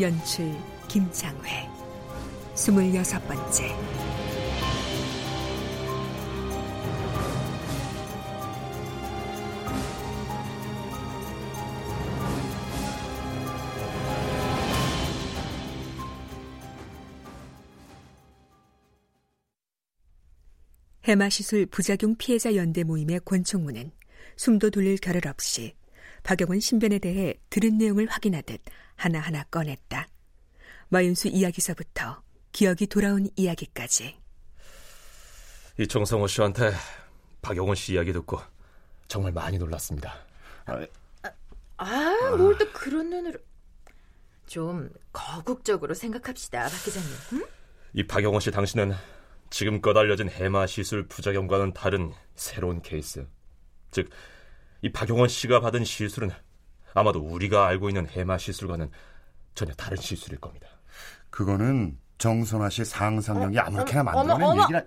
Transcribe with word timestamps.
연출 0.00 0.54
김창회. 0.86 1.68
스물여섯 2.54 3.26
번째. 3.26 3.74
해마시술 21.02 21.66
부작용 21.66 22.14
피해자 22.16 22.54
연대 22.54 22.84
모임의 22.84 23.22
권총무는 23.24 23.90
숨도 24.36 24.70
돌릴 24.70 24.98
겨를 24.98 25.26
없이 25.26 25.74
박영원 26.22 26.60
신변에 26.60 27.00
대해 27.00 27.34
들은 27.50 27.78
내용을 27.78 28.06
확인하듯 28.06 28.60
하나하나 29.02 29.44
꺼냈다. 29.44 30.08
마윤수 30.90 31.28
이야기서부터 31.28 32.22
기억이 32.52 32.86
돌아온 32.88 33.28
이야기까지. 33.36 34.18
이 35.78 35.86
정성호 35.86 36.26
씨한테 36.26 36.72
박영원 37.40 37.76
씨 37.76 37.94
이야기 37.94 38.12
듣고 38.12 38.40
정말 39.06 39.32
많이 39.32 39.56
놀랐습니다. 39.58 40.14
아, 41.76 42.34
뭘 42.36 42.58
또 42.58 42.70
그런 42.72 43.08
눈으로. 43.10 43.38
좀 44.46 44.90
거국적으로 45.12 45.94
생각합시다, 45.94 46.68
박 46.68 46.84
기자님. 46.84 47.08
응? 47.34 47.46
이 47.92 48.04
박영원 48.06 48.40
씨 48.40 48.50
당신은 48.50 48.94
지금껏 49.50 49.96
알려진 49.96 50.28
해마 50.28 50.66
시술 50.66 51.06
부작용과는 51.06 51.74
다른 51.74 52.12
새로운 52.34 52.82
케이스. 52.82 53.26
즉, 53.90 54.08
이 54.82 54.90
박영원 54.90 55.28
씨가 55.28 55.60
받은 55.60 55.84
시술은 55.84 56.30
아마도 56.98 57.20
우리가 57.20 57.66
알고 57.66 57.88
있는 57.88 58.06
해마 58.08 58.38
시술과는 58.38 58.90
전혀 59.54 59.72
다른 59.74 59.96
시술일 59.96 60.40
겁니다. 60.40 60.68
그거는 61.30 61.98
정선아 62.18 62.68
씨 62.70 62.84
상상력이 62.84 63.58
어, 63.58 63.62
아무렇게나 63.62 64.02
만들어낸 64.02 64.46
어머. 64.46 64.62
얘기라. 64.62 64.82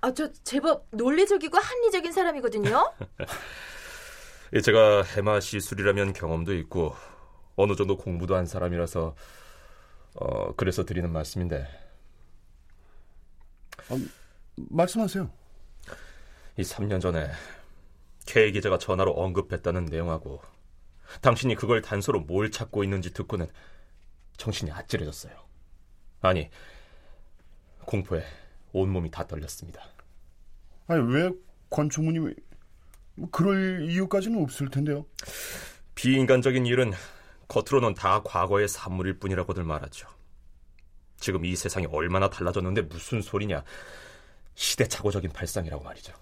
아, 0.00 0.12
저 0.12 0.32
제법 0.44 0.86
논리적이고 0.90 1.58
합리적인 1.58 2.12
사람이거든요. 2.12 2.92
예, 4.54 4.60
제가 4.60 5.02
해마 5.02 5.40
시술이라면 5.40 6.12
경험도 6.12 6.54
있고 6.54 6.94
어느 7.56 7.74
정도 7.74 7.96
공부도 7.96 8.34
한 8.36 8.46
사람이라서 8.46 9.14
어, 10.14 10.52
그래서 10.56 10.84
드리는 10.84 11.10
말씀인데 11.10 11.66
말씀하세요. 14.56 15.30
이 16.56 16.62
3년 16.62 17.00
전에 17.00 17.30
K 18.26 18.52
기자가 18.52 18.78
전화로 18.78 19.12
언급했다는 19.12 19.86
내용하고 19.86 20.40
당신이 21.20 21.54
그걸 21.54 21.82
단서로 21.82 22.20
뭘 22.20 22.50
찾고 22.50 22.84
있는지 22.84 23.12
듣고는 23.12 23.46
정신이 24.36 24.70
아찔해졌어요. 24.70 25.32
아니, 26.20 26.50
공포에 27.84 28.22
온몸이 28.72 29.10
다 29.10 29.26
떨렸습니다. 29.26 29.82
아니 30.86 31.02
왜 31.12 31.30
권총무님이 31.70 32.34
뭐 33.14 33.28
그럴 33.30 33.88
이유까지는 33.88 34.42
없을 34.42 34.68
텐데요. 34.70 35.06
비인간적인 35.94 36.66
일은 36.66 36.92
겉으로는 37.48 37.94
다 37.94 38.22
과거의 38.22 38.68
산물일 38.68 39.18
뿐이라고들 39.18 39.64
말하죠. 39.64 40.08
지금 41.16 41.44
이 41.44 41.56
세상이 41.56 41.86
얼마나 41.86 42.30
달라졌는데 42.30 42.82
무슨 42.82 43.20
소리냐. 43.22 43.64
시대착오적인 44.54 45.30
발상이라고 45.30 45.82
말이죠. 45.82 46.12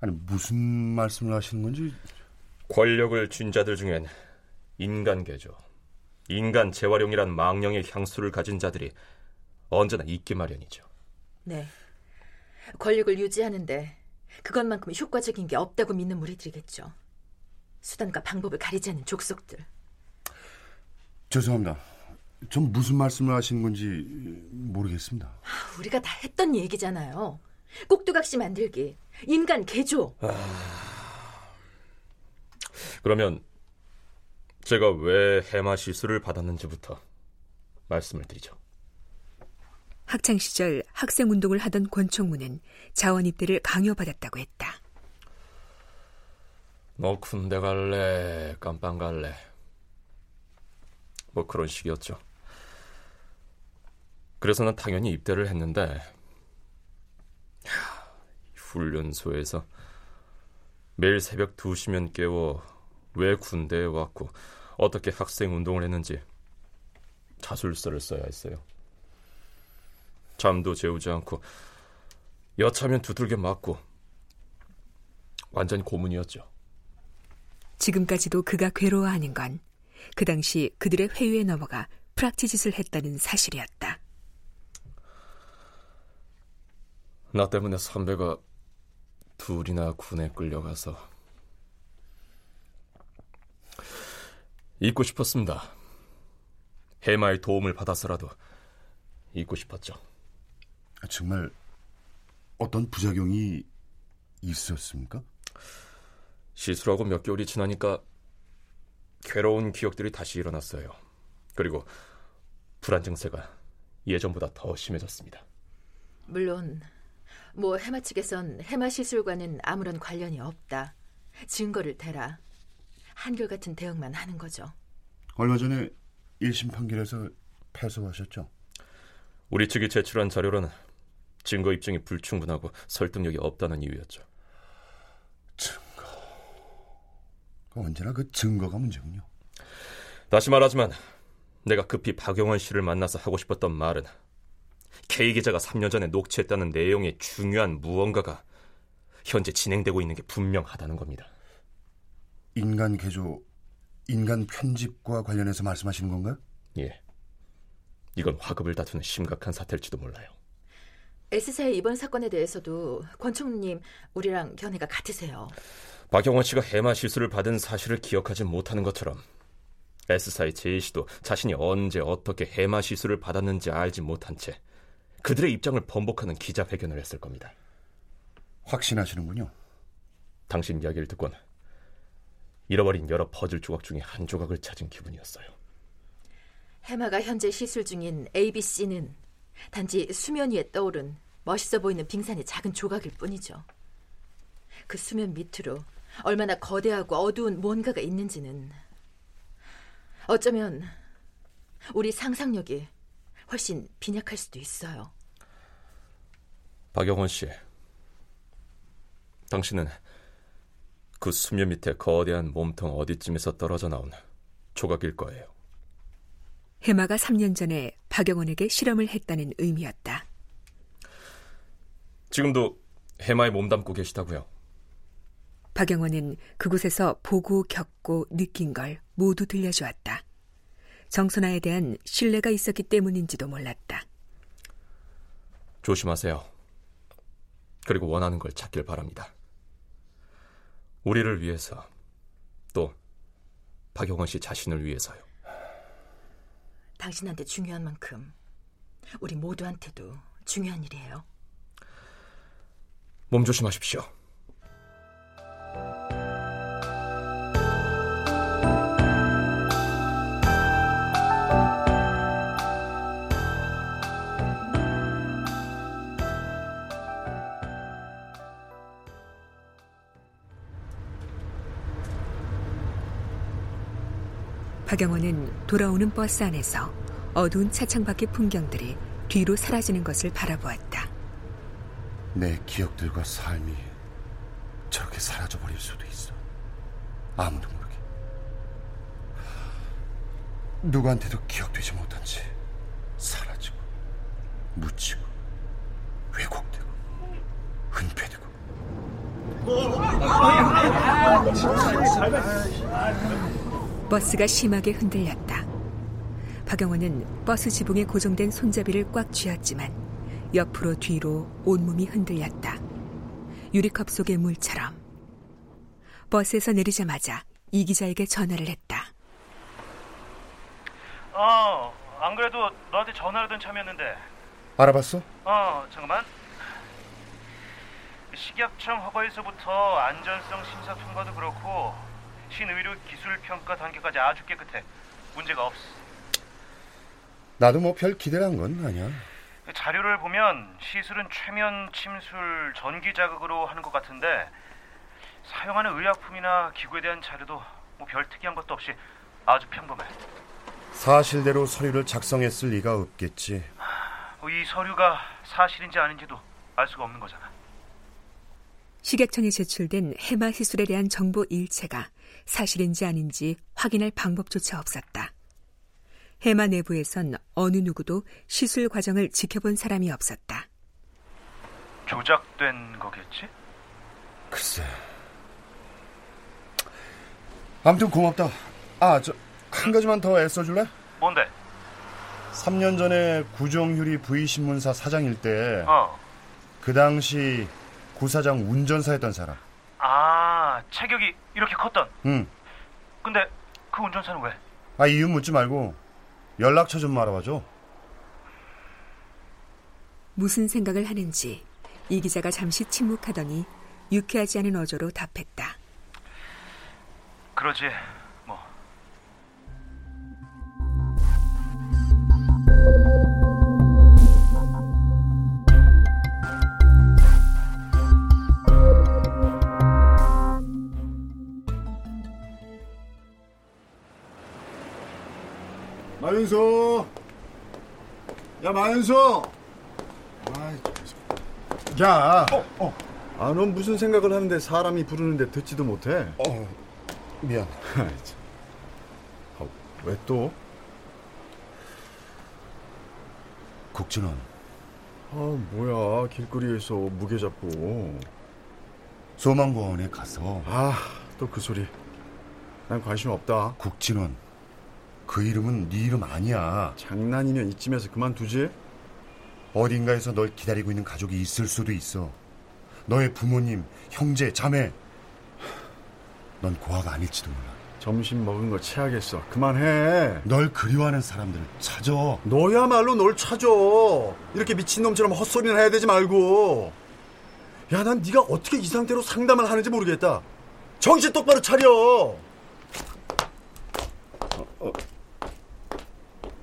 아니 0.00 0.12
무슨 0.12 0.56
말씀을 0.56 1.34
하시는 1.34 1.62
건지 1.62 1.92
권력을 2.70 3.28
쥔 3.28 3.50
자들 3.50 3.76
중엔 3.76 4.06
인간 4.78 5.24
개조, 5.24 5.50
인간 6.28 6.70
재활용이란 6.70 7.34
망령의 7.34 7.84
향수를 7.90 8.30
가진 8.30 8.58
자들이 8.58 8.92
언제나 9.68 10.04
있기 10.06 10.34
마련이죠. 10.34 10.84
네. 11.44 11.66
권력을 12.78 13.18
유지하는데 13.18 13.96
그것만큼 14.42 14.92
효과적인 14.94 15.48
게 15.48 15.56
없다고 15.56 15.94
믿는 15.94 16.18
무리들이겠죠. 16.18 16.92
수단과 17.80 18.22
방법을 18.22 18.58
가리지 18.58 18.90
않는 18.90 19.04
족속들. 19.04 19.58
죄송합니다. 21.28 21.76
전 22.48 22.72
무슨 22.72 22.96
말씀을 22.96 23.34
하시는 23.34 23.62
건지 23.62 23.86
모르겠습니다. 24.52 25.26
아, 25.26 25.78
우리가 25.78 26.00
다 26.00 26.10
했던 26.22 26.54
얘기잖아요. 26.54 27.40
꼭두각시 27.88 28.36
만들기, 28.38 28.96
인간 29.26 29.64
개조. 29.64 30.14
그러면 33.02 33.42
제가 34.62 34.90
왜 34.90 35.42
해마 35.52 35.76
시술을 35.76 36.20
받았는지부터 36.20 37.00
말씀을 37.88 38.24
드리죠. 38.24 38.56
학창 40.06 40.38
시절 40.38 40.82
학생 40.92 41.30
운동을 41.30 41.58
하던 41.58 41.88
권총무는 41.90 42.60
자원 42.92 43.26
입대를 43.26 43.60
강요받았다고 43.60 44.38
했다. 44.38 44.80
너 46.96 47.18
군대 47.18 47.58
갈래, 47.58 48.54
깜빵 48.60 48.98
갈래. 48.98 49.34
뭐 51.32 51.46
그런 51.46 51.66
식이었죠. 51.66 52.18
그래서 54.38 54.64
난 54.64 54.74
당연히 54.74 55.10
입대를 55.12 55.46
했는데, 55.48 56.02
야, 57.68 57.72
훈련소에서 58.56 59.64
매일 61.00 61.20
새벽 61.20 61.56
2시면 61.56 62.12
깨워 62.12 62.62
왜 63.14 63.34
군대에 63.34 63.84
왔고 63.86 64.28
어떻게 64.76 65.10
학생 65.10 65.54
운동을 65.54 65.82
했는지 65.82 66.20
자술서를 67.40 68.00
써야 68.00 68.22
했어요. 68.24 68.62
잠도 70.36 70.74
재우지 70.74 71.10
않고 71.10 71.42
여차면 72.58 73.02
두들겨 73.02 73.36
맞고 73.38 73.78
완전 75.50 75.82
고문이었죠. 75.82 76.46
지금까지도 77.78 78.42
그가 78.42 78.70
괴로워하는 78.70 79.32
건 79.34 79.60
그 80.16 80.24
당시 80.24 80.70
그들의 80.78 81.10
회유에 81.14 81.44
넘어가 81.44 81.88
프락치 82.14 82.48
짓을 82.48 82.72
했다는 82.78 83.18
사실이었다. 83.18 83.98
나 87.32 87.48
때문에 87.48 87.78
선배가 87.78 88.36
둘이나 89.40 89.92
군에 89.92 90.28
끌려가서 90.28 90.94
잊고 94.80 95.02
싶었습니다. 95.02 95.62
해마의 97.04 97.40
도움을 97.40 97.72
받아서라도 97.72 98.28
잊고 99.32 99.56
싶었죠. 99.56 99.94
정말 101.08 101.50
어떤 102.58 102.90
부작용이 102.90 103.62
있었습니까? 104.42 105.22
시술하고 106.52 107.04
몇 107.04 107.22
개월이 107.22 107.46
지나니까 107.46 108.02
괴로운 109.24 109.72
기억들이 109.72 110.12
다시 110.12 110.38
일어났어요. 110.38 110.90
그리고 111.54 111.86
불안 112.82 113.02
증세가 113.02 113.50
예전보다 114.06 114.50
더 114.52 114.76
심해졌습니다. 114.76 115.42
물론 116.26 116.82
뭐 117.54 117.76
해마 117.76 118.00
측에선 118.00 118.60
해마 118.62 118.88
시술과는 118.88 119.60
아무런 119.62 119.98
관련이 119.98 120.40
없다. 120.40 120.94
증거를 121.46 121.96
대라. 121.96 122.38
한결같은 123.14 123.74
대응만 123.74 124.14
하는 124.14 124.38
거죠. 124.38 124.64
얼마 125.34 125.56
전에 125.56 125.88
1심 126.40 126.72
판결에서 126.72 127.28
패소하셨죠? 127.72 128.48
우리 129.50 129.68
측이 129.68 129.88
제출한 129.88 130.28
자료로는 130.28 130.68
증거 131.42 131.72
입증이 131.72 132.04
불충분하고 132.04 132.70
설득력이 132.86 133.38
없다는 133.40 133.82
이유였죠. 133.82 134.22
언제나 137.74 138.12
그 138.12 138.30
증거가 138.32 138.78
문제군요. 138.78 139.22
다시 140.28 140.50
말하지만 140.50 140.90
내가 141.64 141.86
급히 141.86 142.14
박영원 142.14 142.58
씨를 142.58 142.82
만나서 142.82 143.18
하고 143.18 143.36
싶었던 143.36 143.70
말은 143.72 144.04
K 145.08 145.32
기자가 145.32 145.58
3년 145.58 145.90
전에 145.90 146.06
녹취했다는 146.08 146.70
내용의 146.70 147.18
중요한 147.18 147.80
무언가가 147.80 148.42
현재 149.24 149.52
진행되고 149.52 150.00
있는 150.00 150.14
게 150.14 150.22
분명하다는 150.22 150.96
겁니다. 150.96 151.26
인간 152.54 152.96
개조, 152.96 153.42
인간 154.08 154.46
편집과 154.46 155.22
관련해서 155.22 155.62
말씀하시는 155.62 156.10
건가요? 156.10 156.36
예. 156.78 157.00
이건 158.16 158.36
화급을 158.40 158.74
다투는 158.74 159.02
심각한 159.02 159.52
사태일지도 159.52 159.98
몰라요. 159.98 160.28
S사의 161.32 161.76
이번 161.76 161.94
사건에 161.94 162.28
대해서도 162.28 163.02
권총님 163.18 163.80
우리랑 164.14 164.56
견해가 164.56 164.86
같으세요. 164.86 165.48
박영원 166.10 166.42
씨가 166.42 166.60
해마 166.60 166.92
실수를 166.92 167.28
받은 167.28 167.58
사실을 167.58 167.98
기억하지 167.98 168.42
못하는 168.42 168.82
것처럼 168.82 169.16
S사의 170.08 170.54
제이 170.54 170.80
씨도 170.80 171.06
자신이 171.22 171.54
언제 171.54 172.00
어떻게 172.00 172.46
해마 172.46 172.80
시술을 172.80 173.20
받았는지 173.20 173.70
알지 173.70 174.00
못한 174.00 174.36
채 174.36 174.60
그들의 175.22 175.52
입장을 175.52 175.80
번복하는 175.86 176.34
기자회견을 176.34 176.98
했을 176.98 177.18
겁니다. 177.18 177.52
확신하시는군요. 178.64 179.50
당신 180.48 180.80
이야기를 180.82 181.06
듣곤 181.08 181.32
잃어버린 182.68 183.08
여러 183.10 183.28
퍼즐 183.30 183.60
조각 183.60 183.82
중에 183.82 183.98
한 184.00 184.26
조각을 184.26 184.58
찾은 184.58 184.88
기분이었어요. 184.88 185.46
해마가 186.84 187.20
현재 187.20 187.50
시술 187.50 187.84
중인 187.84 188.28
ABC는 188.34 189.14
단지 189.70 190.12
수면 190.12 190.52
위에 190.52 190.70
떠오른 190.70 191.16
멋있어 191.44 191.80
보이는 191.80 192.06
빙산의 192.06 192.44
작은 192.44 192.72
조각일 192.72 193.12
뿐이죠. 193.12 193.62
그 194.86 194.96
수면 194.96 195.34
밑으로 195.34 195.84
얼마나 196.22 196.54
거대하고 196.58 197.16
어두운 197.16 197.60
뭔가가 197.60 198.00
있는지는 198.00 198.70
어쩌면 200.26 200.82
우리 201.94 202.12
상상력이 202.12 202.86
훨씬 203.50 203.88
빈약할 203.98 204.36
수도 204.36 204.58
있어요. 204.58 205.12
박영원 206.92 207.28
씨, 207.28 207.48
당신은 209.50 209.86
그 211.18 211.30
수면 211.32 211.68
밑에 211.68 211.94
거대한 211.94 212.52
몸통 212.52 212.98
어디쯤에서 212.98 213.56
떨어져 213.58 213.88
나온 213.88 214.10
조각일 214.74 215.16
거예요. 215.16 215.46
해마가 216.82 217.16
3년 217.16 217.54
전에 217.54 217.96
박영원에게 218.08 218.68
실험을 218.68 219.08
했다는 219.08 219.52
의미였다. 219.58 220.26
지금도 222.30 222.80
해마에 223.20 223.50
몸담고 223.50 223.92
계시다고요? 223.92 224.46
박영원은 225.74 226.36
그곳에서 226.56 227.18
보고 227.22 227.62
겪고 227.64 228.26
느낀 228.30 228.72
걸 228.72 229.00
모두 229.14 229.46
들려주었다. 229.46 230.24
정선아에 231.10 231.58
대한 231.60 231.96
신뢰가 232.04 232.50
있었기 232.50 232.84
때문인지도 232.84 233.48
몰랐다. 233.48 234.04
조심하세요. 235.82 236.44
그리고 237.86 238.06
원하는 238.08 238.38
걸 238.38 238.52
찾길 238.52 238.84
바랍니다. 238.84 239.32
우리를 241.02 241.40
위해서 241.40 241.84
또 242.72 242.94
박영원 243.94 244.26
씨 244.28 244.38
자신을 244.38 244.84
위해서요. 244.84 245.20
당신한테 246.98 247.44
중요한 247.44 247.82
만큼 247.82 248.32
우리 249.20 249.34
모두한테도 249.34 250.16
중요한 250.44 250.84
일이에요. 250.84 251.24
몸 253.30 253.44
조심하십시오. 253.44 254.19
박영원은 274.90 275.68
돌아오는 275.68 276.10
버스 276.10 276.42
안에서 276.42 276.92
어두운 277.32 277.70
차창 277.70 278.04
밖의 278.04 278.26
풍경들이 278.32 278.98
뒤로 279.28 279.54
사라지는 279.54 280.02
것을 280.02 280.30
바라보았다. 280.30 281.08
내 282.34 282.58
기억들과 282.66 283.22
삶이 283.22 283.72
저렇게 284.90 285.20
사라져버릴 285.20 285.78
수도 285.78 286.04
있어. 286.06 286.34
아무도 287.36 287.68
모르게. 287.68 287.94
누구한테도 290.82 291.38
기억되지 291.46 291.92
못한 291.92 292.20
채 292.24 292.42
사라지고, 293.16 293.76
묻히고, 294.74 295.22
왜곡되고, 296.36 296.90
은폐되고. 297.94 298.44
버스가 304.10 304.48
심하게 304.48 304.90
흔들렸다. 304.90 305.64
박영원은 306.66 307.44
버스 307.44 307.70
지붕에 307.70 308.04
고정된 308.04 308.50
손잡이를 308.50 309.10
꽉 309.12 309.32
쥐었지만 309.32 310.50
옆으로 310.52 310.96
뒤로 310.96 311.48
온몸이 311.64 312.06
흔들렸다. 312.06 312.74
유리컵 313.72 314.10
속의 314.10 314.36
물처럼. 314.38 314.98
버스에서 316.28 316.72
내리자마자 316.72 317.44
이 317.70 317.84
기자에게 317.84 318.26
전화를 318.26 318.66
했다. 318.66 319.04
어, 321.32 321.94
안 322.20 322.34
그래도 322.34 322.68
너한테 322.90 323.12
전화하던 323.12 323.60
참이었는데. 323.60 324.16
알아봤어? 324.76 325.22
어, 325.44 325.86
잠깐만. 325.92 326.24
식약청 328.34 329.04
허가에서부터 329.04 329.98
안전성 329.98 330.64
심사 330.64 330.94
통과도 330.96 331.32
그렇고 331.34 332.09
신의료 332.50 332.94
기술 333.08 333.38
평가 333.40 333.76
단계까지 333.76 334.18
아주 334.18 334.44
깨끗해. 334.46 334.82
문제가 335.34 335.66
없어. 335.66 335.80
나도 337.58 337.80
뭐 337.80 337.94
별 337.94 338.16
기대한 338.16 338.56
건 338.56 338.84
아니야. 338.84 339.08
그 339.66 339.72
자료를 339.72 340.18
보면 340.18 340.76
시술은 340.80 341.28
최면 341.30 341.90
침술 341.92 342.72
전기 342.76 343.12
자극으로 343.14 343.66
하는 343.66 343.82
것 343.82 343.92
같은데 343.92 344.48
사용하는 345.44 345.96
의약품이나 345.96 346.72
기구에 346.74 347.00
대한 347.00 347.20
자료도 347.22 347.62
뭐 347.98 348.06
별 348.08 348.28
특이한 348.28 348.54
것도 348.54 348.74
없이 348.74 348.94
아주 349.46 349.66
평범해. 349.68 350.02
사실대로 350.92 351.66
서류를 351.66 352.04
작성했을 352.06 352.70
리가 352.70 352.94
없겠지. 352.94 353.62
뭐이 354.40 354.64
서류가 354.64 355.20
사실인지 355.44 355.98
아닌지도 355.98 356.40
알 356.76 356.88
수가 356.88 357.04
없는 357.04 357.20
거잖아. 357.20 357.49
식약청에 359.10 359.50
제출된 359.50 360.14
해마 360.20 360.52
시술에 360.52 360.84
대한 360.84 361.08
정보 361.08 361.44
일체가 361.50 362.10
사실인지 362.46 363.04
아닌지 363.04 363.56
확인할 363.74 364.12
방법조차 364.14 364.78
없었다. 364.78 365.32
해마 366.42 366.68
내부에선 366.68 367.34
어느 367.56 367.78
누구도 367.78 368.22
시술 368.46 368.88
과정을 368.88 369.30
지켜본 369.30 369.74
사람이 369.74 370.12
없었다. 370.12 370.68
조작된 372.06 373.00
거겠지? 373.00 373.48
글쎄. 374.48 374.84
아무튼 377.82 378.08
고맙다. 378.10 378.48
아, 379.00 379.20
저, 379.20 379.32
한 379.72 379.90
가지만 379.90 380.20
더 380.20 380.40
애써줄래? 380.40 380.86
뭔데? 381.18 381.48
3년 382.52 382.96
전에 382.96 383.42
구정휴리 383.56 384.18
V신문사 384.18 384.92
사장일 384.92 385.40
때, 385.40 385.84
어. 385.88 386.16
그 386.80 386.92
당시 386.92 387.66
구사장 388.20 388.58
운전사 388.70 389.12
했던 389.12 389.32
사람. 389.32 389.56
아, 389.98 390.82
체격이 390.90 391.34
이렇게 391.54 391.74
컸던. 391.74 392.06
응. 392.26 392.46
근데 393.22 393.40
그 393.90 394.02
운전사는 394.02 394.42
왜? 394.42 394.52
아, 394.98 395.06
이유 395.06 395.26
묻지 395.26 395.50
말고 395.50 395.94
연락처 396.58 396.98
좀 396.98 397.18
알아봐줘. 397.18 397.62
무슨 400.34 400.68
생각을 400.68 401.08
하는지 401.08 401.64
이 402.10 402.20
기자가 402.20 402.50
잠시 402.50 402.84
침묵하더니 402.84 403.64
유쾌하지 404.12 404.58
않은 404.58 404.76
어조로 404.76 405.12
답했다. 405.12 405.78
그러지. 407.54 407.84
뭐. 408.44 408.58
마윤서, 426.34 427.04
야, 428.62 428.70
마연수! 428.70 429.42
아이, 430.56 430.76
야! 432.00 432.46
어, 432.78 432.94
아, 433.36 433.52
넌 433.52 433.74
무슨 433.74 433.98
생각을 433.98 434.32
하는데 434.32 434.60
사람이 434.60 435.06
부르는데 435.06 435.50
듣지도 435.50 435.82
못해? 435.82 436.28
어, 436.38 436.68
미안. 437.40 437.66
아, 439.58 439.64
왜 440.04 440.16
또? 440.24 440.52
국진원, 443.92 444.32
아, 445.32 445.58
뭐야. 445.72 446.28
길거리에서 446.28 446.94
무게 446.94 447.38
잡고. 447.38 448.20
소망공원에 449.36 450.08
가서 450.10 450.62
아, 450.66 450.94
또 451.40 451.48
그 451.50 451.60
소리. 451.60 451.84
난 452.88 453.02
관심 453.02 453.32
없다. 453.32 453.74
국진원, 453.78 454.36
그 455.30 455.44
이름은 455.44 455.90
네 455.90 455.96
이름 455.98 456.24
아니야. 456.24 456.92
장난이면 456.96 457.68
이쯤에서 457.70 458.10
그만두지? 458.10 458.68
어딘가에서 459.74 460.32
널 460.32 460.52
기다리고 460.56 460.90
있는 460.90 461.04
가족이 461.04 461.40
있을 461.40 461.68
수도 461.68 461.92
있어. 461.92 462.28
너의 463.06 463.32
부모님, 463.32 463.84
형제, 464.10 464.52
자매. 464.52 464.90
넌 466.60 466.74
고아가 466.80 467.12
아닐지도 467.12 467.48
몰라. 467.48 467.62
점심 468.00 468.44
먹은 468.44 468.70
거 468.70 468.80
체하겠어. 468.80 469.40
그만해. 469.50 470.40
널 470.42 470.72
그리워하는 470.72 471.20
사람들을 471.20 471.64
찾아. 471.78 472.12
너야말로 472.42 473.14
널 473.14 473.36
찾아. 473.36 473.68
이렇게 474.54 474.74
미친놈처럼 474.74 475.30
헛소리나 475.30 475.76
해야 475.76 475.90
되지 475.90 476.06
말고. 476.06 476.90
야, 477.92 478.02
난 478.02 478.20
네가 478.20 478.40
어떻게 478.40 478.78
이 478.78 478.84
상태로 478.84 479.22
상담을 479.22 479.70
하는지 479.70 479.90
모르겠다. 479.90 480.40
정신 480.98 481.32
똑바로 481.32 481.60
차려. 481.60 482.34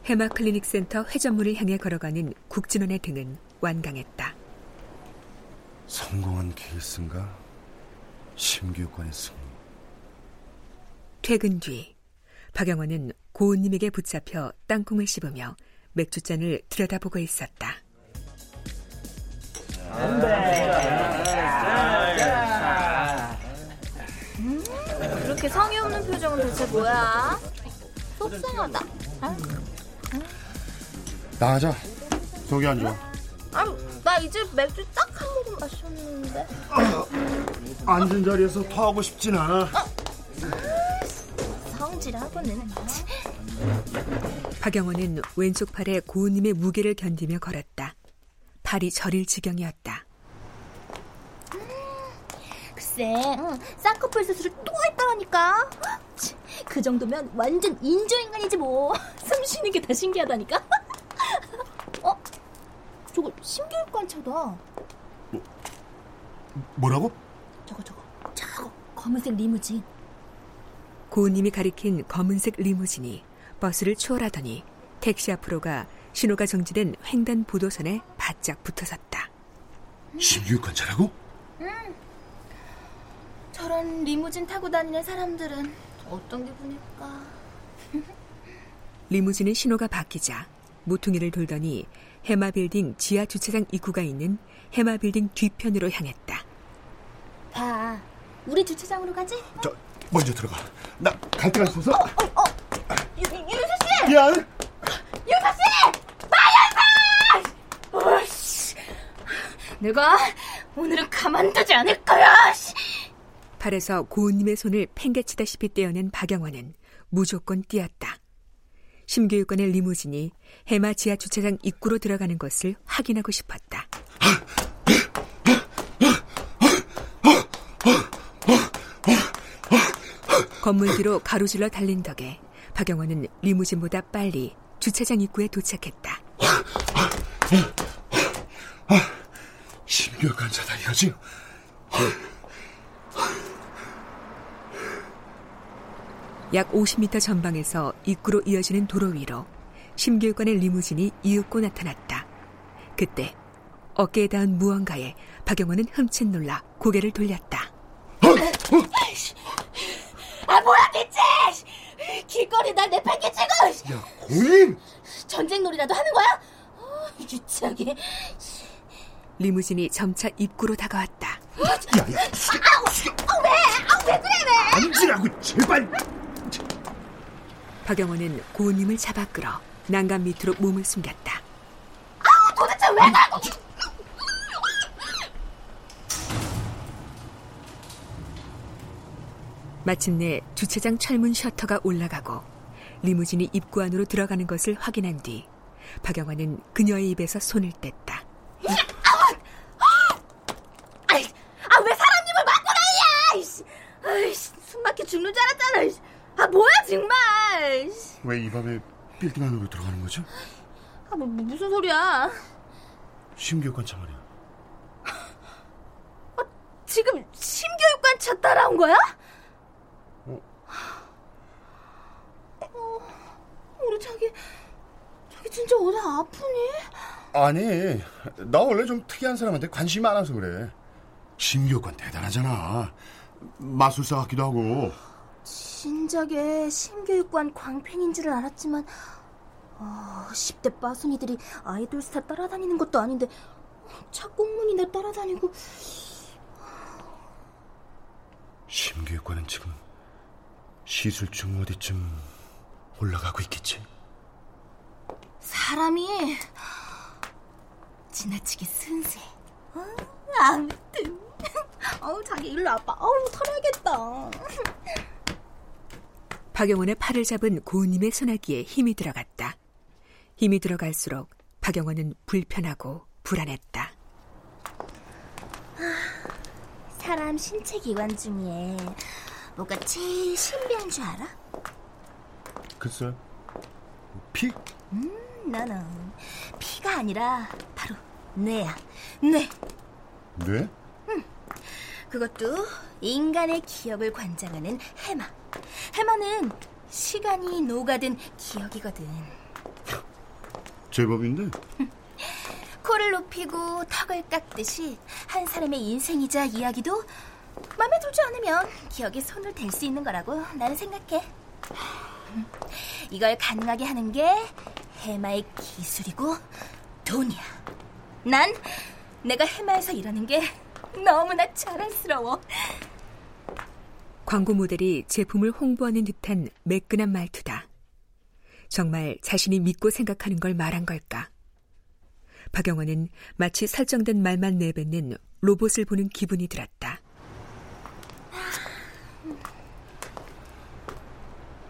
해마 0.08 0.30
클리닉 0.30 0.64
센터 0.64 1.04
회전문을 1.04 1.56
향해 1.56 1.76
걸어가는 1.76 2.34
국진원의 2.48 3.00
등은 3.00 3.38
완강했다. 3.60 4.34
성공한 5.86 6.56
케이스인가? 6.56 7.38
심교육관의 8.38 9.12
승리. 9.12 9.38
퇴근 11.22 11.60
뒤 11.60 11.94
박영원은 12.54 13.12
고은님에게 13.34 13.90
붙잡혀 13.90 14.54
땅콩을 14.68 15.08
씹으며 15.08 15.58
맥주잔을 15.92 16.62
들여다보고 16.70 17.20
있었다. 17.20 17.76
그렇게 25.24 25.50
성의 25.50 25.80
없는 25.80 26.06
표정은 26.06 26.48
대체 26.48 26.66
뭐야? 26.68 27.38
속상하다. 28.18 29.77
나가자. 31.39 31.74
안 32.67 32.79
좋아. 32.79 32.96
아유, 33.53 33.77
나 34.03 34.17
이제 34.20 34.39
맥주 34.56 34.84
딱 34.94 35.08
한 35.13 35.27
모금 35.34 35.56
마셨는데. 35.60 36.48
앉은 37.86 38.24
자리에서 38.24 38.62
토하고 38.70 39.01
싶진 39.01 39.36
않아. 39.36 39.67
성질하고는. 41.77 42.62
박영원은 44.62 45.22
왼쪽 45.36 45.72
팔에 45.72 46.01
고은님의 46.01 46.53
무게를 46.53 46.94
견디며 46.96 47.39
걸었다. 47.39 47.96
팔이 48.63 48.91
저릴 48.91 49.25
지경이었다. 49.25 50.06
글쎄, 52.75 53.13
쌍꺼풀 53.79 54.24
수술을 54.24 54.51
또 54.63 54.72
했다라니까. 54.91 55.70
그 56.65 56.82
정도면 56.82 57.32
완전 57.36 57.77
인조인간이지 57.82 58.58
뭐. 58.58 58.94
숨 59.25 59.44
쉬는 59.44 59.72
게 59.72 59.79
다 59.82 59.94
신기하다니까. 59.94 60.63
어? 63.48 63.54
저거 63.54 63.70
심교육관차다. 64.04 64.58
뭐라고? 66.75 67.12
저거 67.66 67.84
저거 67.84 68.01
저거 68.36 68.72
검은색 68.96 69.36
리무진. 69.36 69.82
고은님이 71.10 71.51
가리킨 71.51 72.06
검은색 72.08 72.56
리무진이 72.58 73.24
버스를 73.60 73.96
추월하더니 73.96 74.63
택시 75.00 75.32
앞으로가 75.32 75.88
신호가 76.12 76.46
정지된 76.46 76.96
횡단 77.06 77.46
보도선에 77.46 78.01
바짝 78.18 78.62
붙어섰다. 78.63 79.30
심교육관 80.20 80.75
차라고? 80.75 81.12
저런 83.54 84.04
리무진 84.04 84.46
타고 84.46 84.70
다니는 84.70 85.01
사람들은 85.04 85.74
어떤 86.10 86.46
기분일까? 86.46 87.22
리무진의 89.10 89.56
신호가 89.56 89.88
바뀌자 89.88 90.46
모퉁이를 90.84 91.32
돌더니 91.32 91.88
해마빌딩 92.26 92.96
지하 92.98 93.26
주차장 93.26 93.66
입구가 93.72 94.02
있는 94.02 94.38
해마빌딩 94.74 95.30
뒤편으로 95.34 95.90
향했다. 95.90 96.44
봐, 97.52 98.00
우리 98.46 98.64
주차장으로 98.66 99.14
가지? 99.14 99.36
저, 99.64 99.74
먼저 100.12 100.34
들어가. 100.34 100.58
나 101.00 101.12
갈 101.38 101.52
데가 101.52 101.66
있어서. 101.70 101.92
유, 103.18 103.22
유서 103.22 103.34
씨, 104.04 104.10
미안. 104.10 104.30
유서 104.34 105.54
씨, 105.54 105.92
나연사! 107.92 108.20
어씨, 108.22 108.76
내가 109.80 110.18
오늘은 110.76 111.10
가만두지 111.10 111.74
않을 111.74 112.04
거야. 112.04 112.54
씨. 112.54 112.74
팔에서 113.60 114.04
고은님의 114.04 114.56
손을 114.56 114.88
팽개치다시피 114.96 115.74
떼어낸 115.74 116.12
박영원은 116.12 116.74
무조건 117.10 117.64
뛰었다. 117.64 118.18
심교육관의 119.08 119.72
리무진이 119.72 120.32
해마 120.68 120.94
지하 120.94 121.16
주차장 121.16 121.58
입구로 121.64 121.98
들어가는 121.98 122.38
것을 122.38 122.76
확인하고 122.86 123.32
싶었다. 123.32 123.88
건물 130.62 130.96
뒤로 130.98 131.20
가로질러 131.20 131.70
달린 131.70 132.04
덕에 132.04 132.40
박영원은 132.74 133.28
리무진보다 133.42 134.02
빨리 134.02 134.54
주차장 134.82 135.22
입구에 135.22 135.48
도착했다. 135.48 136.22
심교육관 139.86 140.52
차다 140.52 140.76
이거지? 140.80 141.14
약 146.54 146.72
50m 146.72 147.20
전방에서 147.20 147.94
입구로 148.06 148.42
이어지는 148.46 148.88
도로 148.88 149.08
위로 149.08 149.46
심교육관의 149.96 150.58
리무진이 150.58 151.12
이윽고 151.24 151.60
나타났다. 151.60 152.25
그때 152.96 153.36
어깨에 153.96 154.27
닿은 154.27 154.58
무언가에 154.58 155.16
박영원은 155.46 155.86
흠칫 155.92 156.27
놀라 156.27 156.63
고개를 156.77 157.12
돌렸다. 157.12 157.72
아 160.48 160.62
뭐야 160.62 160.92
대체! 160.94 161.20
길거리 162.27 162.74
날 162.74 162.89
내팽개치고 162.89 163.94
야, 163.94 164.04
고인! 164.22 164.77
전쟁 165.27 165.63
놀이라도 165.63 165.94
하는 165.94 166.13
거야? 166.13 166.25
어, 166.77 167.08
유치하게. 167.20 167.96
리무진이 169.39 169.89
점차 169.89 170.30
입구로 170.38 170.75
다가왔다. 170.75 171.27
야, 171.27 171.70
야, 171.70 172.34
숙여, 172.34 172.70
숙여. 172.92 173.13
아, 173.27 173.42
왜? 173.44 173.50
아, 173.50 174.06
왜 174.08 174.20
그래 174.20 174.32
왜? 174.46 174.86
앉으라고, 174.86 175.42
제발. 175.42 175.92
박영원은 177.86 178.44
고은님을 178.54 178.98
잡아 178.98 179.25
끌어 179.25 179.60
난간 179.88 180.24
밑으로 180.24 180.54
몸을 180.60 180.84
숨겼다. 180.84 181.42
아, 182.20 182.54
도대체 182.56 182.88
왜 182.89 183.10
나고? 183.10 183.39
마침내 189.86 190.42
주차장 190.54 190.98
철문 190.98 191.34
셔터가 191.34 191.80
올라가고 191.84 192.42
리무진이 193.04 193.51
입구 193.54 193.82
안으로 193.82 194.04
들어가는 194.04 194.46
것을 194.46 194.75
확인한 194.77 195.22
뒤 195.22 195.48
박영환은 196.04 196.60
그녀의 196.74 197.10
입에서 197.12 197.39
손을 197.39 197.72
뗐다. 197.72 198.25
아이, 201.08 201.24
아, 201.24 201.80
왜 201.80 201.96
사람님을 201.96 202.44
맞고 202.46 202.68
난리야! 202.68 203.42
이씨. 203.42 203.63
아이씨, 204.04 204.51
숨 204.66 204.84
막혀 204.84 205.06
죽는 205.06 205.34
줄 205.34 205.42
알았잖아. 205.42 206.07
아, 206.48 206.50
뭐야, 206.50 206.72
정말. 206.88 207.92
왜 208.24 208.39
이 208.46 208.50
밤에 208.50 208.80
빌딩 209.20 209.44
안으로 209.44 209.70
들어가는 209.70 210.01
거죠? 210.01 210.24
아, 211.12 211.16
뭐, 211.18 211.27
뭐, 211.27 211.44
무슨 211.44 211.70
소리야. 211.70 212.30
심교육관 213.36 213.86
차 213.86 213.98
말이야. 213.98 214.18
지금 216.86 217.24
심교육관 217.34 218.20
차 218.20 218.34
따라온 218.39 218.77
거야? 218.77 218.96
어, 220.25 220.39
우리 223.86 224.00
자기, 224.00 224.32
자기 225.30 225.50
진짜 225.50 225.75
어디 225.75 225.98
아프니? 226.00 226.70
아니, 227.34 228.01
나 228.50 228.60
원래 228.62 228.86
좀 228.86 229.04
특이한 229.06 229.36
사람한테 229.36 229.68
관심이 229.68 230.01
많아서 230.01 230.34
그래. 230.34 230.72
심교육관 231.38 231.98
대단하잖아. 231.98 232.94
마술사 233.58 234.16
같기도 234.22 234.44
하고. 234.46 234.92
진작에 235.48 236.70
심교육관 236.70 237.54
광팬인 237.54 238.13
줄은 238.13 238.34
알았지만 238.34 238.86
아, 239.80 240.27
10대 240.34 240.80
빠순이들이 240.82 241.38
아이돌 241.63 242.01
스타 242.01 242.20
따라다니는 242.22 242.77
것도 242.77 243.00
아닌데 243.00 243.30
착공문이나 244.12 244.92
따라다니고 244.92 245.51
심교육과는 248.68 249.48
지금 249.48 249.74
시술 250.84 251.30
중 251.32 251.62
어디쯤 251.62 251.96
올라가고 253.00 253.42
있겠지? 253.44 253.82
사람이 255.39 256.38
지나치게 258.12 258.66
순수해. 258.66 259.24
어, 259.75 259.86
아무튼 260.42 261.20
어우 262.01 262.22
자기 262.24 262.50
일로 262.50 262.70
와봐. 262.70 262.94
어우 263.00 263.25
털어야겠다. 263.32 264.32
박영원의 266.58 266.96
팔을 266.96 267.24
잡은 267.24 267.62
고은님의 267.62 268.10
소나기에 268.10 268.64
힘이 268.64 268.96
들어갔다. 268.96 269.56
힘이 270.38 270.58
들어갈수록 270.58 271.30
박영원은 271.62 272.16
불편하고 272.26 273.06
불안했다. 273.22 273.92
사람 276.98 277.38
신체 277.38 277.78
기관 277.78 278.10
중에 278.18 278.76
뭐가 279.56 279.80
제일 279.82 280.36
신비한 280.36 280.90
줄 280.90 281.04
알아? 281.04 281.28
글쎄, 282.80 283.14
피? 284.34 284.52
나는 285.46 285.86
피가 286.58 286.98
아니라 286.98 287.48
바로 287.76 287.96
뇌야. 288.34 288.76
뇌. 289.22 289.48
뇌? 290.38 290.68
그것도 292.10 292.66
인간의 293.02 293.62
기억을 293.62 294.12
관장하는 294.12 294.80
해마. 295.06 295.37
해마는 295.94 296.51
시간이 296.89 297.62
녹아든 297.62 298.18
기억이거든. 298.38 299.08
제법인데? 300.92 301.58
코를 302.84 303.12
높이고 303.12 303.84
턱을 303.86 304.24
깎듯이 304.30 304.98
한 305.27 305.46
사람의 305.46 305.80
인생이자 305.82 306.46
이야기도 306.46 307.04
마음에 307.77 308.00
들지 308.00 308.22
않으면 308.22 308.68
기억에 308.89 309.20
손을 309.20 309.54
댈 309.54 309.72
수 309.72 309.86
있는 309.86 310.04
거라고 310.04 310.42
나는 310.56 310.75
생각해. 310.75 311.24
이걸 313.12 313.38
가능하게 313.38 313.86
하는 313.86 314.12
게 314.12 314.27
해마의 315.00 315.46
기술이고 315.60 316.38
돈이야. 317.06 317.42
난 318.24 318.54
내가 319.24 319.46
해마에서 319.46 319.92
일하는 319.92 320.25
게 320.25 320.42
너무나 321.04 321.51
자랑스러워. 321.54 322.42
광고 324.28 324.54
모델이 324.54 325.06
제품을 325.08 325.52
홍보하는 325.52 326.04
듯한 326.04 326.50
매끈한 326.64 327.14
말투다. 327.14 327.66
정말 328.68 329.18
자신이 329.22 329.62
믿고 329.62 329.90
생각하는 329.90 330.38
걸 330.38 330.54
말한 330.54 330.86
걸까? 330.86 331.30
박영원은 332.52 333.08
마치 333.38 333.68
설정된 333.68 334.22
말만 334.22 334.58
내뱉는 334.58 335.16
로봇을 335.40 335.86
보는 335.86 336.10
기분이 336.10 336.50
들었다. 336.50 337.00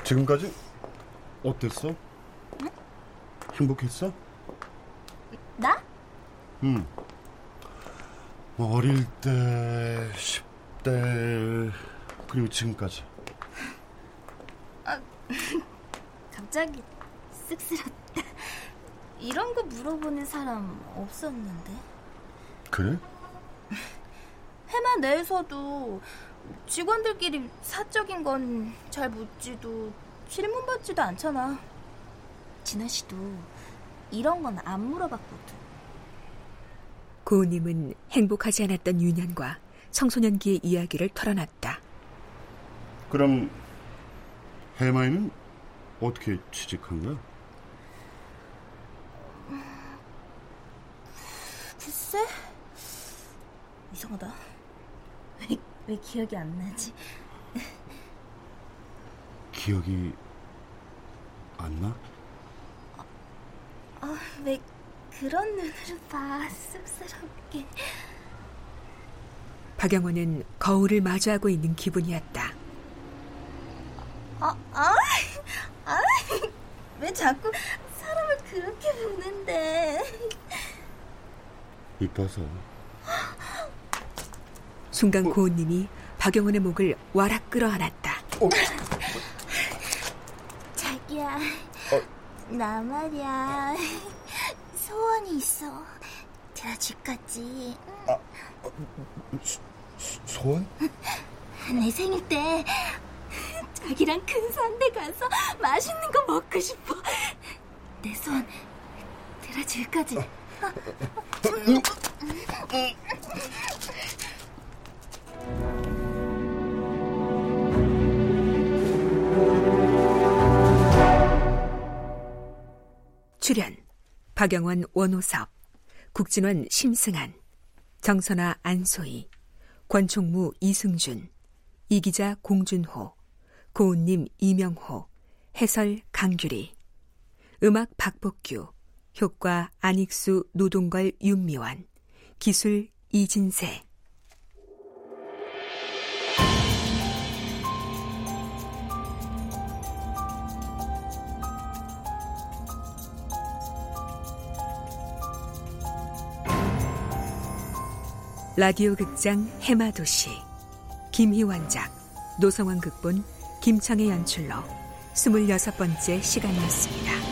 지금까지 0.04 0.52
어땠어? 1.44 1.96
행복했어? 3.54 4.12
나? 5.58 5.80
응. 6.64 6.84
뭐 8.56 8.78
어릴 8.78 9.06
때, 9.22 10.10
10대, 10.82 11.72
그리고 12.29 12.48
지금까지. 12.50 13.03
갑자기 16.34 16.81
쑥스럽다. 17.31 17.91
이런 19.19 19.53
거 19.53 19.63
물어보는 19.63 20.25
사람 20.25 20.79
없었는데. 20.96 21.72
그래? 22.72 22.97
해마 24.69 24.95
내에서도 25.02 26.02
직원들끼리 26.67 27.49
사적인 27.62 28.23
건 28.23 28.73
잘 28.89 29.10
묻지도 29.10 29.91
질문 30.30 30.65
받지도 30.65 31.02
않잖아. 31.02 31.60
진아 32.63 32.88
씨도 32.88 33.15
이런 34.12 34.41
건 34.43 34.58
안 34.63 34.82
물어봤거든. 34.89 35.56
고은님은 37.25 37.93
행복하지 38.12 38.63
않았던 38.63 39.02
유년과 39.02 39.60
청소년기의 39.91 40.62
이야기를 40.63 41.10
털어놨다. 41.13 41.80
그럼, 43.10 43.50
해마이는 44.80 45.32
어떻게 46.02 46.38
취직한 46.52 47.02
거야? 47.04 47.17
글쎄? 51.80 52.20
이상하다. 53.93 54.34
왜, 55.39 55.58
왜 55.88 55.96
기억이 55.98 56.36
안 56.36 56.58
나지? 56.60 56.93
기억이 59.54 60.13
안 61.58 61.82
나? 61.82 61.96
아, 64.02 64.17
왜 64.43 64.60
그런 65.20 65.48
눈으로 65.56 65.98
봐, 66.10 66.48
쑥스럽게. 66.50 67.65
박영원은 69.78 70.43
거울을 70.60 71.02
마주하고 71.02 71.50
있는 71.50 71.76
기분이었다. 71.76 72.52
아, 74.39 74.56
아, 74.74 74.93
아, 75.86 75.98
왜 77.00 77.07
자꾸 77.17 77.51
사람을 77.99 78.38
그렇게 78.49 78.91
보는데? 78.93 80.03
이뻐서. 81.99 82.41
순간 84.91 85.23
고은님이 85.23 85.88
박영원의 86.19 86.62
목을 86.62 86.95
와락 87.13 87.49
끌어안았다. 87.49 88.12
자기야, 90.75 91.39
나 92.49 92.82
말이야. 92.82 93.75
소원이 94.75 95.38
있어. 95.38 95.65
들어줄 96.53 96.95
거지? 97.03 97.75
소원? 100.27 100.67
내 101.73 101.89
생일 101.89 102.27
때 102.27 102.63
자기랑 103.73 104.23
근사한 104.25 104.77
데 104.80 104.89
가서 104.91 105.27
맛있는 105.60 106.12
거 106.12 106.25
먹고 106.34 106.60
싶어. 106.60 106.95
내 108.08 108.13
소원 108.13 108.48
들어줄 109.41 109.84
거지? 109.91 110.15
출연 123.41 123.76
박영원 124.36 124.86
원호섭 124.93 125.50
국진원 126.13 126.65
심승한 126.70 127.34
정선아 128.00 128.60
안소희 128.63 129.28
권총무 129.89 130.54
이승준 130.62 131.28
이기자 131.89 132.38
공준호 132.41 133.13
고은님 133.74 134.28
이명호 134.38 135.08
해설 135.58 136.00
강규리 136.13 136.77
음악 137.63 137.89
박복규 137.98 138.67
효과 139.20 139.72
안익수 139.80 140.43
노동걸 140.54 141.13
윤미환 141.24 141.86
기술 142.38 142.89
이진세 143.12 143.82
라디오 158.56 158.96
극장 158.96 159.50
해마도시 159.62 160.30
김희원작 161.12 161.91
노성원 162.39 162.80
극본 162.80 163.24
김창의 163.63 164.10
연출로 164.10 164.54
스물여섯 165.15 165.76
번째 165.78 166.22
시간이었습니다. 166.22 167.27